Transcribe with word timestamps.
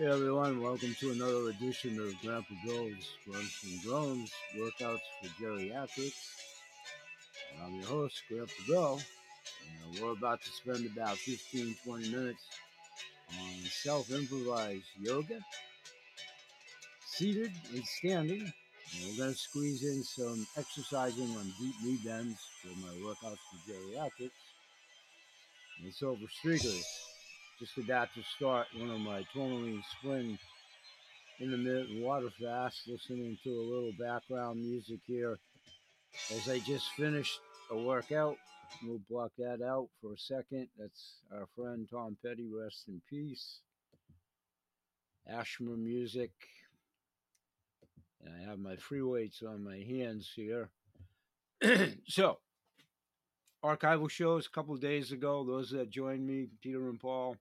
Hey 0.00 0.06
everyone, 0.06 0.62
welcome 0.62 0.96
to 1.00 1.10
another 1.10 1.50
edition 1.50 2.00
of 2.00 2.18
Grandpa 2.22 2.54
Bill's 2.64 3.06
Grunts 3.26 3.62
and 3.64 3.82
Groans 3.82 4.32
Workouts 4.56 5.02
for 5.20 5.28
Geriatrics. 5.38 6.14
I'm 7.62 7.74
your 7.74 7.84
host, 7.84 8.22
Grandpa 8.26 8.52
Bill, 8.66 9.00
and 9.84 10.00
we're 10.00 10.12
about 10.12 10.40
to 10.40 10.50
spend 10.52 10.86
about 10.86 11.18
15 11.18 11.76
20 11.84 12.10
minutes 12.12 12.42
on 13.28 13.64
self 13.66 14.10
improvised 14.10 14.86
yoga, 14.98 15.38
seated 17.04 17.52
and 17.74 17.84
standing. 17.84 18.40
And 18.40 19.10
we're 19.10 19.18
going 19.18 19.34
to 19.34 19.38
squeeze 19.38 19.82
in 19.84 20.02
some 20.02 20.46
exercising 20.56 21.28
on 21.36 21.52
deep 21.60 21.74
knee 21.84 21.98
bends 22.02 22.38
for 22.62 22.68
my 22.80 22.94
workouts 23.06 23.36
for 23.36 23.70
geriatrics. 23.70 24.30
And 25.82 25.92
silver 25.92 26.24
streakers 26.42 27.09
just 27.60 27.76
about 27.76 28.08
to 28.14 28.22
start 28.22 28.66
one 28.74 28.90
of 28.90 29.00
my 29.00 29.22
tourmaline 29.34 29.82
spring 29.98 30.38
intermittent 31.38 32.00
water 32.00 32.30
fast, 32.40 32.88
listening 32.88 33.36
to 33.44 33.50
a 33.50 33.68
little 33.70 33.92
background 33.98 34.58
music 34.58 35.00
here 35.06 35.38
as 36.34 36.48
I 36.48 36.58
just 36.60 36.88
finished 36.92 37.38
a 37.70 37.76
workout. 37.76 38.38
We'll 38.82 39.02
block 39.10 39.32
that 39.36 39.60
out 39.62 39.88
for 40.00 40.14
a 40.14 40.18
second. 40.18 40.68
That's 40.78 41.16
our 41.34 41.46
friend 41.54 41.86
Tom 41.90 42.16
Petty, 42.24 42.48
rest 42.50 42.84
in 42.88 43.02
peace. 43.10 43.58
Ashma 45.30 45.76
music. 45.76 46.30
And 48.24 48.34
I 48.34 48.48
have 48.48 48.58
my 48.58 48.76
free 48.76 49.02
weights 49.02 49.42
on 49.46 49.62
my 49.62 49.76
hands 49.76 50.30
here. 50.34 50.70
so, 52.08 52.38
archival 53.62 54.08
shows 54.10 54.46
a 54.46 54.50
couple 54.50 54.74
days 54.76 55.12
ago. 55.12 55.44
Those 55.44 55.70
that 55.72 55.90
joined 55.90 56.26
me, 56.26 56.46
Peter 56.62 56.88
and 56.88 56.98
Paul, 56.98 57.36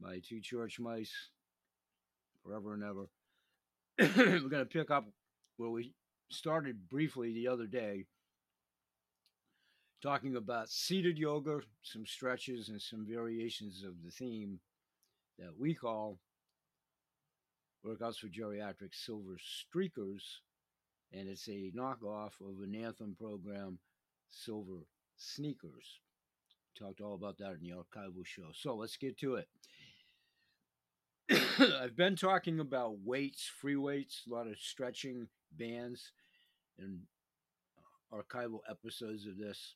my 0.00 0.20
two 0.26 0.40
church 0.40 0.78
mice 0.78 1.12
forever 2.42 2.74
and 2.74 2.84
ever. 2.84 3.08
We're 4.16 4.48
going 4.48 4.64
to 4.64 4.66
pick 4.66 4.90
up 4.90 5.06
where 5.56 5.70
we 5.70 5.92
started 6.30 6.88
briefly 6.88 7.32
the 7.32 7.48
other 7.48 7.66
day, 7.66 8.04
talking 10.02 10.36
about 10.36 10.70
seated 10.70 11.18
yoga, 11.18 11.60
some 11.82 12.06
stretches, 12.06 12.68
and 12.68 12.80
some 12.80 13.06
variations 13.08 13.82
of 13.82 13.94
the 14.04 14.10
theme 14.10 14.60
that 15.38 15.58
we 15.58 15.74
call 15.74 16.18
Workouts 17.84 18.18
for 18.18 18.28
Geriatric 18.28 18.92
Silver 18.92 19.36
Streakers. 19.38 20.22
And 21.12 21.28
it's 21.28 21.48
a 21.48 21.72
knockoff 21.74 22.32
of 22.40 22.62
an 22.62 22.74
anthem 22.74 23.16
program, 23.18 23.78
Silver 24.28 24.86
Sneakers. 25.16 26.00
Talked 26.78 27.00
all 27.00 27.14
about 27.14 27.38
that 27.38 27.52
in 27.52 27.60
the 27.62 27.70
archival 27.70 28.24
show. 28.24 28.50
So 28.52 28.76
let's 28.76 28.96
get 28.96 29.18
to 29.18 29.36
it. 29.36 29.48
I've 31.82 31.96
been 31.96 32.14
talking 32.14 32.60
about 32.60 32.98
weights, 33.04 33.50
free 33.60 33.76
weights, 33.76 34.22
a 34.28 34.34
lot 34.34 34.46
of 34.46 34.58
stretching 34.60 35.26
bands, 35.58 36.12
and 36.78 37.00
uh, 38.12 38.16
archival 38.16 38.60
episodes 38.70 39.26
of 39.26 39.38
this, 39.38 39.74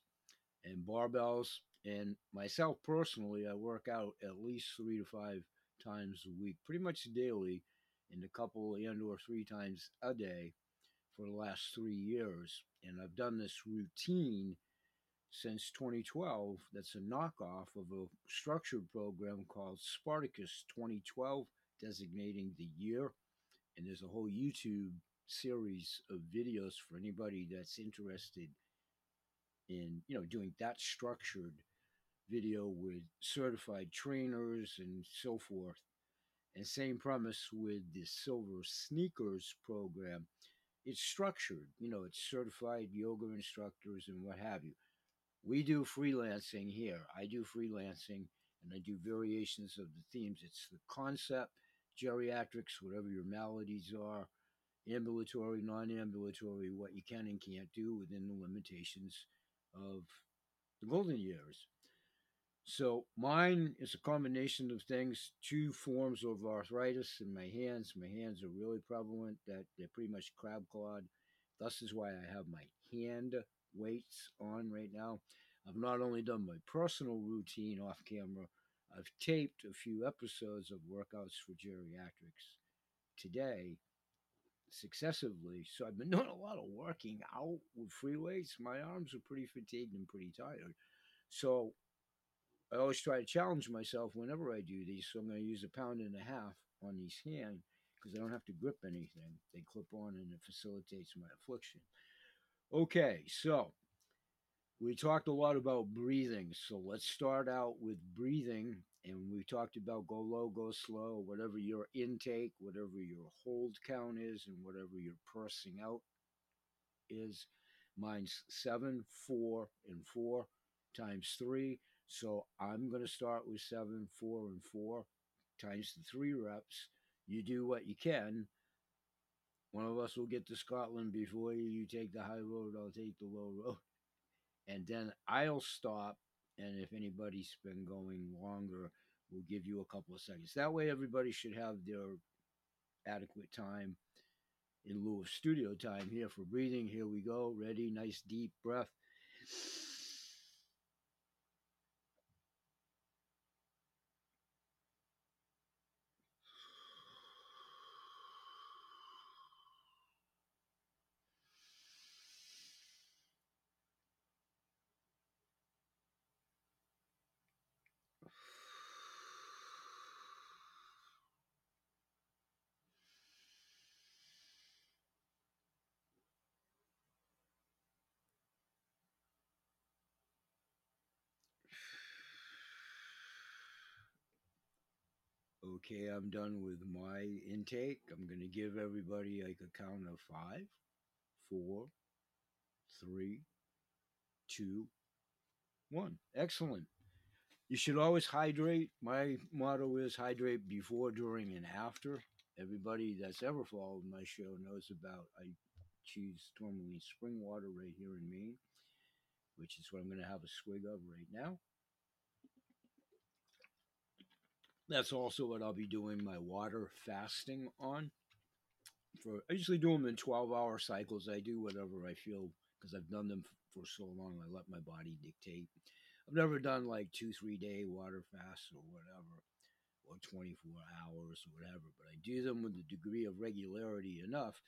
and 0.64 0.86
barbells. 0.86 1.48
And 1.84 2.14
myself 2.32 2.76
personally, 2.84 3.48
I 3.50 3.54
work 3.54 3.88
out 3.90 4.12
at 4.22 4.42
least 4.44 4.68
three 4.76 4.98
to 4.98 5.04
five 5.04 5.42
times 5.82 6.22
a 6.26 6.42
week, 6.42 6.56
pretty 6.64 6.82
much 6.82 7.08
daily, 7.14 7.62
and 8.12 8.22
a 8.22 8.28
couple 8.28 8.74
and 8.74 9.02
or 9.02 9.16
three 9.26 9.44
times 9.44 9.90
a 10.02 10.14
day 10.14 10.52
for 11.16 11.26
the 11.26 11.36
last 11.36 11.74
three 11.74 11.96
years. 11.96 12.62
And 12.84 13.00
I've 13.02 13.16
done 13.16 13.38
this 13.38 13.62
routine 13.66 14.56
since 15.32 15.72
2012 15.76 16.58
that's 16.72 16.94
a 16.94 16.98
knockoff 16.98 17.74
of 17.74 17.86
a 17.90 18.04
structured 18.28 18.88
program 18.92 19.46
called 19.48 19.78
Spartacus 19.80 20.64
2012, 20.76 21.46
designating 21.82 22.52
the 22.56 22.68
year. 22.76 23.12
And 23.76 23.86
there's 23.86 24.02
a 24.02 24.12
whole 24.12 24.28
YouTube 24.28 24.92
series 25.26 26.00
of 26.10 26.18
videos 26.34 26.74
for 26.88 26.98
anybody 26.98 27.46
that's 27.50 27.78
interested 27.78 28.48
in, 29.68 30.02
you 30.06 30.16
know, 30.16 30.24
doing 30.24 30.52
that 30.60 30.80
structured 30.80 31.54
video 32.30 32.66
with 32.68 33.02
certified 33.20 33.90
trainers 33.92 34.76
and 34.78 35.04
so 35.22 35.38
forth. 35.38 35.80
And 36.54 36.66
same 36.66 36.98
premise 36.98 37.48
with 37.52 37.80
the 37.94 38.04
Silver 38.04 38.62
Sneakers 38.62 39.54
program. 39.64 40.26
It's 40.84 41.00
structured, 41.00 41.66
you 41.78 41.88
know, 41.90 42.02
it's 42.04 42.18
certified 42.30 42.88
yoga 42.92 43.26
instructors 43.26 44.06
and 44.08 44.22
what 44.22 44.38
have 44.38 44.64
you 44.64 44.74
we 45.44 45.62
do 45.62 45.84
freelancing 45.84 46.70
here. 46.70 47.00
I 47.16 47.26
do 47.26 47.44
freelancing 47.44 48.26
and 48.62 48.72
I 48.74 48.78
do 48.78 48.96
variations 49.02 49.76
of 49.78 49.86
the 49.86 50.02
themes. 50.12 50.40
It's 50.42 50.68
the 50.70 50.78
concept, 50.88 51.50
geriatrics, 52.00 52.80
whatever 52.80 53.08
your 53.08 53.24
maladies 53.24 53.92
are, 53.98 54.28
ambulatory, 54.92 55.62
non 55.62 55.90
ambulatory, 55.90 56.70
what 56.70 56.94
you 56.94 57.02
can 57.08 57.26
and 57.26 57.40
can't 57.40 57.72
do 57.74 57.96
within 57.96 58.28
the 58.28 58.42
limitations 58.42 59.26
of 59.74 60.02
the 60.80 60.86
golden 60.86 61.18
years. 61.18 61.66
So 62.64 63.04
mine 63.16 63.74
is 63.80 63.94
a 63.94 63.98
combination 63.98 64.70
of 64.70 64.82
things, 64.82 65.32
two 65.42 65.72
forms 65.72 66.24
of 66.24 66.46
arthritis 66.46 67.20
in 67.20 67.34
my 67.34 67.46
hands. 67.46 67.94
My 67.96 68.06
hands 68.06 68.42
are 68.42 68.48
really 68.48 68.78
prevalent 68.78 69.38
that 69.46 69.64
they're 69.76 69.88
pretty 69.92 70.12
much 70.12 70.32
crab 70.36 70.64
clawed. 70.70 71.04
Thus 71.58 71.82
is 71.82 71.92
why 71.92 72.10
I 72.10 72.34
have 72.34 72.46
my 72.50 72.62
hand 72.92 73.34
weights 73.74 74.30
on 74.40 74.70
right 74.70 74.90
now. 74.92 75.20
I've 75.68 75.76
not 75.76 76.00
only 76.00 76.22
done 76.22 76.46
my 76.46 76.56
personal 76.66 77.18
routine 77.18 77.80
off 77.80 77.98
camera, 78.08 78.46
I've 78.96 79.10
taped 79.20 79.64
a 79.64 79.72
few 79.72 80.06
episodes 80.06 80.70
of 80.70 80.78
workouts 80.90 81.34
for 81.46 81.52
geriatrics 81.52 82.56
today 83.18 83.78
successively. 84.70 85.64
So 85.76 85.86
I've 85.86 85.98
been 85.98 86.10
doing 86.16 86.26
a 86.26 86.34
lot 86.34 86.58
of 86.58 86.64
working 86.68 87.20
out 87.34 87.58
with 87.74 87.90
free 87.90 88.16
weights. 88.16 88.56
My 88.58 88.80
arms 88.80 89.14
are 89.14 89.22
pretty 89.26 89.46
fatigued 89.46 89.94
and 89.94 90.08
pretty 90.08 90.32
tired. 90.36 90.74
So 91.28 91.72
I 92.72 92.76
always 92.76 93.00
try 93.00 93.18
to 93.18 93.24
challenge 93.24 93.68
myself 93.68 94.12
whenever 94.14 94.52
I 94.52 94.60
do 94.60 94.84
these. 94.84 95.06
So 95.12 95.20
I'm 95.20 95.28
going 95.28 95.40
to 95.40 95.44
use 95.44 95.64
a 95.64 95.78
pound 95.78 96.00
and 96.00 96.14
a 96.14 96.24
half 96.24 96.54
on 96.82 96.98
each 96.98 97.22
hand 97.24 97.60
because 97.98 98.16
I 98.16 98.20
don't 98.20 98.32
have 98.32 98.44
to 98.46 98.52
grip 98.52 98.78
anything. 98.84 99.38
They 99.54 99.62
clip 99.70 99.86
on 99.92 100.14
and 100.16 100.32
it 100.32 100.40
facilitates 100.44 101.12
my 101.16 101.28
affliction. 101.40 101.80
Okay, 102.72 103.24
so 103.26 103.72
we 104.80 104.94
talked 104.94 105.28
a 105.28 105.32
lot 105.32 105.56
about 105.56 105.86
breathing. 105.94 106.52
So 106.52 106.80
let's 106.84 107.06
start 107.06 107.48
out 107.48 107.74
with 107.80 107.98
breathing. 108.16 108.76
And 109.04 109.30
we 109.32 109.42
talked 109.44 109.76
about 109.76 110.06
go 110.06 110.20
low, 110.20 110.48
go 110.48 110.70
slow, 110.70 111.22
whatever 111.26 111.58
your 111.58 111.86
intake, 111.94 112.52
whatever 112.60 113.02
your 113.02 113.30
hold 113.44 113.76
count 113.86 114.18
is, 114.20 114.44
and 114.46 114.56
whatever 114.64 114.98
your 114.98 115.14
pursing 115.32 115.78
out 115.84 116.00
is. 117.10 117.46
Mine's 117.98 118.44
seven, 118.48 119.04
four, 119.26 119.68
and 119.88 120.06
four 120.06 120.46
times 120.96 121.36
three. 121.38 121.78
So 122.08 122.46
I'm 122.60 122.90
going 122.90 123.02
to 123.02 123.08
start 123.08 123.42
with 123.46 123.60
seven, 123.60 124.08
four, 124.18 124.46
and 124.48 124.62
four 124.72 125.04
times 125.60 125.94
the 125.96 126.02
three 126.10 126.34
reps. 126.34 126.88
You 127.26 127.42
do 127.42 127.66
what 127.66 127.86
you 127.86 127.94
can 127.94 128.46
one 129.72 129.86
of 129.86 129.98
us 129.98 130.16
will 130.16 130.26
get 130.26 130.46
to 130.46 130.56
Scotland 130.56 131.12
before 131.12 131.52
you. 131.52 131.64
You 131.64 131.86
take 131.86 132.12
the 132.12 132.22
high 132.22 132.40
road, 132.40 132.74
I'll 132.76 132.90
take 132.90 133.18
the 133.18 133.26
low 133.26 133.50
road. 133.64 133.76
And 134.68 134.86
then 134.86 135.12
I'll 135.28 135.60
stop. 135.60 136.16
And 136.58 136.80
if 136.80 136.92
anybody's 136.92 137.56
been 137.64 137.84
going 137.84 138.28
longer, 138.40 138.90
we'll 139.30 139.42
give 139.48 139.66
you 139.66 139.80
a 139.80 139.94
couple 139.94 140.14
of 140.14 140.20
seconds. 140.20 140.52
That 140.54 140.72
way, 140.72 140.90
everybody 140.90 141.32
should 141.32 141.54
have 141.54 141.76
their 141.86 142.06
adequate 143.06 143.48
time 143.54 143.96
in 144.84 145.04
lieu 145.04 145.20
of 145.20 145.28
studio 145.28 145.74
time 145.74 146.08
here 146.10 146.28
for 146.28 146.42
breathing. 146.42 146.88
Here 146.88 147.06
we 147.06 147.22
go. 147.22 147.54
Ready? 147.60 147.90
Nice 147.90 148.22
deep 148.28 148.52
breath. 148.64 148.88
Okay, 185.84 186.06
I'm 186.06 186.30
done 186.30 186.62
with 186.62 186.78
my 186.86 187.26
intake. 187.50 187.98
I'm 188.12 188.26
going 188.26 188.40
to 188.40 188.46
give 188.46 188.78
everybody 188.78 189.42
like 189.42 189.58
a 189.60 189.82
count 189.82 190.02
of 190.06 190.20
five, 190.30 190.62
four, 191.50 191.86
three, 193.00 193.40
two, 194.48 194.86
one. 195.90 196.18
Excellent. 196.36 196.84
You 197.68 197.76
should 197.76 197.98
always 197.98 198.26
hydrate. 198.26 198.90
My 199.02 199.38
motto 199.52 199.96
is 199.96 200.14
hydrate 200.14 200.68
before, 200.68 201.10
during, 201.10 201.56
and 201.56 201.66
after. 201.66 202.22
Everybody 202.60 203.16
that's 203.20 203.42
ever 203.42 203.64
followed 203.64 204.04
my 204.08 204.22
show 204.24 204.56
knows 204.62 204.86
about 204.90 205.26
I 205.36 205.46
choose 206.04 206.50
tourmaline 206.56 207.00
spring 207.00 207.40
water 207.40 207.66
right 207.76 207.94
here 207.98 208.14
in 208.20 208.28
Maine, 208.28 208.54
which 209.56 209.78
is 209.80 209.86
what 209.90 210.00
I'm 210.00 210.08
going 210.08 210.20
to 210.20 210.28
have 210.28 210.44
a 210.44 210.48
swig 210.62 210.82
of 210.86 211.00
right 211.10 211.26
now. 211.32 211.58
That's 214.92 215.12
also 215.12 215.46
what 215.46 215.62
I'll 215.62 215.72
be 215.72 215.86
doing 215.86 216.22
my 216.22 216.36
water 216.36 216.88
fasting 217.06 217.68
on. 217.80 218.10
For 219.24 219.40
I 219.48 219.54
usually 219.54 219.78
do 219.78 219.92
them 219.92 220.04
in 220.04 220.16
12 220.16 220.52
hour 220.52 220.78
cycles. 220.78 221.30
I 221.32 221.40
do 221.40 221.62
whatever 221.62 222.04
I 222.06 222.12
feel 222.12 222.50
because 222.76 222.92
I've 222.94 223.08
done 223.08 223.28
them 223.28 223.42
for 223.72 223.86
so 223.86 224.04
long. 224.04 224.36
I 224.36 224.52
let 224.52 224.68
my 224.68 224.80
body 224.84 225.16
dictate. 225.24 225.68
I've 226.28 226.34
never 226.34 226.58
done 226.58 226.86
like 226.86 227.08
two, 227.12 227.32
three 227.32 227.56
day 227.56 227.84
water 227.86 228.22
fasts 228.32 228.68
or 228.76 228.84
whatever, 228.92 229.40
or 230.04 230.20
24 230.28 230.70
hours 231.00 231.40
or 231.40 231.52
whatever, 231.56 231.88
but 231.96 232.12
I 232.12 232.20
do 232.22 232.42
them 232.42 232.62
with 232.62 232.76
a 232.76 232.84
degree 232.90 233.24
of 233.24 233.40
regularity 233.40 234.20
enough. 234.22 234.60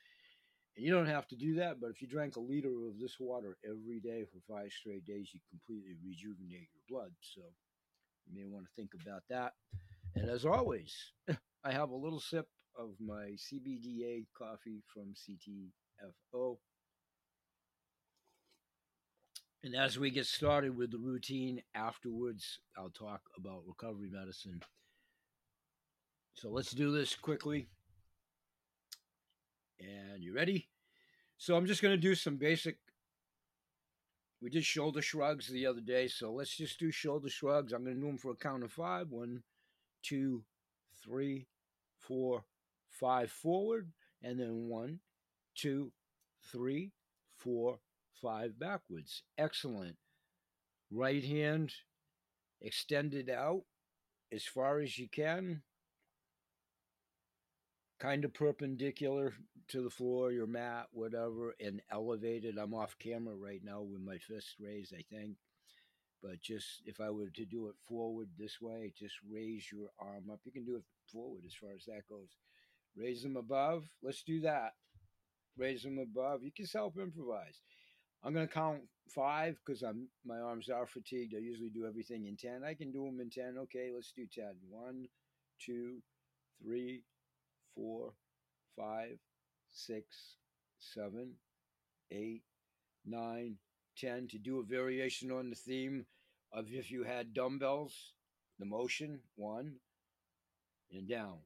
And 0.77 0.87
you 0.87 0.93
don't 0.93 1.06
have 1.06 1.29
to 1.29 1.37
do 1.37 1.56
that, 1.56 1.81
but 1.81 1.91
if 1.91 2.00
you 2.00 2.09
drank 2.09 2.37
a 2.37 2.41
liter 2.41 2.88
of 2.88 2.99
this 2.99 3.20
water 3.20 3.59
every 3.62 4.00
day 4.00 4.25
for 4.25 4.41
five 4.49 4.73
straight 4.73 5.05
days, 5.05 5.29
you 5.35 5.41
completely 5.50 6.00
rejuvenate 6.03 6.73
your 6.73 6.85
blood. 6.88 7.12
So 7.20 7.43
you 8.27 8.35
may 8.35 8.47
want 8.49 8.65
to 8.65 8.73
think 8.75 8.91
about 9.05 9.23
that. 9.29 9.53
And 10.15 10.31
as 10.31 10.45
always, 10.45 10.95
I 11.65 11.73
have 11.73 11.91
a 11.91 11.97
little 11.97 12.21
sip 12.21 12.47
of 12.79 12.91
my 13.01 13.37
CBDA 13.37 14.27
coffee 14.37 14.83
from 14.93 15.15
CTFO. 15.15 16.59
And 19.63 19.75
as 19.75 19.99
we 19.99 20.11
get 20.11 20.27
started 20.27 20.77
with 20.77 20.91
the 20.91 20.99
routine 20.99 21.63
afterwards, 21.75 22.61
I'll 22.77 22.91
talk 22.91 23.23
about 23.37 23.63
recovery 23.67 24.11
medicine. 24.13 24.61
So 26.35 26.51
let's 26.51 26.73
do 26.73 26.93
this 26.93 27.15
quickly. 27.15 27.69
And 29.81 30.23
you 30.23 30.35
ready? 30.35 30.69
So 31.39 31.57
I'm 31.57 31.67
just 31.67 31.83
going 31.83 31.95
to 31.95 32.01
do 32.01 32.15
some 32.15 32.37
basic. 32.37 32.77
We 34.43 34.51
did 34.51 34.65
shoulder 34.65 35.01
shrugs 35.01 35.49
the 35.49 35.67
other 35.67 35.81
day, 35.81 36.09
so 36.09 36.33
let's 36.33 36.55
just 36.55 36.79
do 36.79 36.91
shoulder 36.91 37.31
shrugs. 37.31 37.73
I'm 37.73 37.85
going 37.85 37.97
to 37.97 38.01
do 38.01 38.07
them 38.07 38.19
for 38.19 38.33
a 38.33 38.37
count 38.37 38.63
of 38.63 38.73
five. 38.73 39.09
One, 39.09 39.43
two, 40.05 40.45
three, 41.03 41.49
four, 41.99 42.45
five 42.89 43.31
forward, 43.31 43.91
and 44.23 44.39
then 44.39 44.69
one, 44.69 45.01
two, 45.56 45.91
three, 46.53 46.93
four, 47.39 47.81
five 48.23 48.59
backwards. 48.59 49.23
Excellent. 49.37 49.97
Right 50.91 51.25
hand 51.25 51.73
extended 52.61 53.29
out 53.29 53.62
as 54.33 54.45
far 54.45 54.81
as 54.81 54.99
you 54.99 55.09
can, 55.09 55.62
kind 58.01 58.25
of 58.25 58.35
perpendicular 58.35 59.33
to 59.69 59.83
the 59.83 59.91
floor, 59.91 60.31
your 60.31 60.47
mat, 60.47 60.87
whatever, 60.93 61.55
and 61.61 61.81
elevated. 61.91 62.59
I'm 62.59 62.75
off 62.75 62.97
camera 62.99 63.35
right 63.35 63.61
now 63.65 63.83
with 63.83 64.01
my 64.01 64.19
fist 64.19 64.56
raised, 64.61 64.95
I 64.95 65.05
think. 65.15 65.37
But 66.25 66.41
just 66.41 66.81
if 66.87 67.03
I 67.03 67.11
were 67.11 67.29
to 67.29 67.44
do 67.44 67.69
it 67.69 67.75
forward 67.87 68.29
this 68.38 68.59
way, 68.59 68.94
just 68.99 69.17
raise 69.31 69.71
your 69.71 69.91
arm 69.99 70.31
up. 70.32 70.41
You 70.44 70.53
can 70.53 70.65
do 70.65 70.76
it 70.76 70.82
forward 71.12 71.43
as 71.47 71.53
far 71.53 71.73
as 71.76 71.85
that 71.85 72.09
goes. 72.09 72.31
Raise 72.97 73.23
them 73.23 73.37
above. 73.37 73.85
Let's 74.03 74.23
do 74.23 74.41
that. 74.41 74.73
Raise 75.59 75.82
them 75.82 75.99
above. 75.99 76.43
You 76.43 76.50
can 76.50 76.65
self 76.65 76.97
improvise. 76.97 77.61
I'm 78.23 78.32
going 78.32 78.49
to 78.49 78.53
count 78.53 78.81
five 79.15 79.56
because 79.65 79.82
I'm 79.82 80.09
my 80.25 80.38
arms 80.38 80.71
are 80.71 80.87
fatigued. 80.87 81.35
I 81.37 81.41
usually 81.41 81.69
do 81.69 81.85
everything 81.87 82.25
in 82.25 82.37
10. 82.37 82.65
I 82.65 82.73
can 82.73 82.91
do 82.91 83.05
them 83.05 83.20
in 83.20 83.29
10. 83.29 83.56
Okay, 83.65 83.91
let's 83.94 84.12
do 84.17 84.27
10. 84.27 84.47
One, 84.70 85.06
two, 85.61 85.99
three, 86.62 87.03
four, 87.75 88.15
five, 88.79 89.19
six, 89.70 90.37
seven, 90.79 91.32
eight, 92.11 92.44
nine, 93.05 93.56
ten. 93.99 94.27
To 94.29 94.38
do 94.38 94.61
a 94.61 94.65
variation 94.65 95.31
on 95.31 95.50
the 95.50 95.56
theme 95.56 96.06
of 96.55 96.67
if 96.71 96.91
you 96.91 97.03
had 97.03 97.35
dumbbells, 97.35 98.12
the 98.59 98.65
motion, 98.65 99.21
one, 99.35 99.75
and 100.93 101.09
down, 101.09 101.39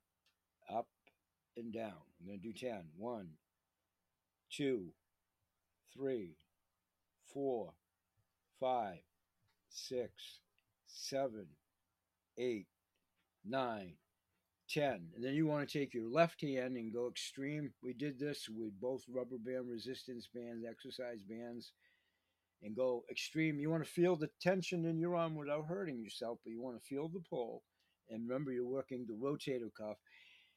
up 0.73 0.89
and 1.57 1.73
down. 1.73 1.95
I'm 2.21 2.27
going 2.27 2.41
to 2.41 2.47
do 2.47 2.53
10. 2.53 2.83
One, 2.97 3.29
two, 4.53 4.93
three, 5.95 6.37
four, 7.33 7.73
five, 8.61 8.99
six, 9.71 10.13
seven, 10.87 11.47
eight, 12.37 12.67
nine, 13.45 13.95
10. 14.69 15.09
And 15.17 15.25
then 15.25 15.35
you 15.35 15.47
want 15.47 15.67
to 15.67 15.79
take 15.79 15.95
your 15.95 16.09
left 16.09 16.43
hand 16.43 16.77
and 16.77 16.93
go 16.93 17.09
extreme. 17.09 17.73
We 17.83 17.95
did 17.95 18.19
this 18.19 18.49
with 18.49 18.79
both 18.81 19.03
rubber 19.09 19.39
band 19.39 19.69
resistance 19.69 20.29
bands, 20.33 20.65
exercise 20.69 21.23
bands, 21.23 21.73
and 22.63 22.77
go 22.77 23.05
extreme. 23.11 23.59
You 23.59 23.71
want 23.71 23.85
to 23.85 23.91
feel 23.91 24.17
the 24.17 24.31
tension 24.41 24.85
in 24.85 24.99
your 24.99 25.17
arm 25.17 25.35
without 25.35 25.67
hurting 25.67 25.99
yourself, 25.99 26.39
but 26.45 26.51
you 26.51 26.61
want 26.61 26.81
to 26.81 26.87
feel 26.87 27.09
the 27.09 27.23
pull. 27.29 27.63
And 28.11 28.29
remember, 28.29 28.53
you're 28.53 28.67
working 28.67 29.07
the 29.07 29.15
rotator 29.15 29.71
cuff. 29.77 29.97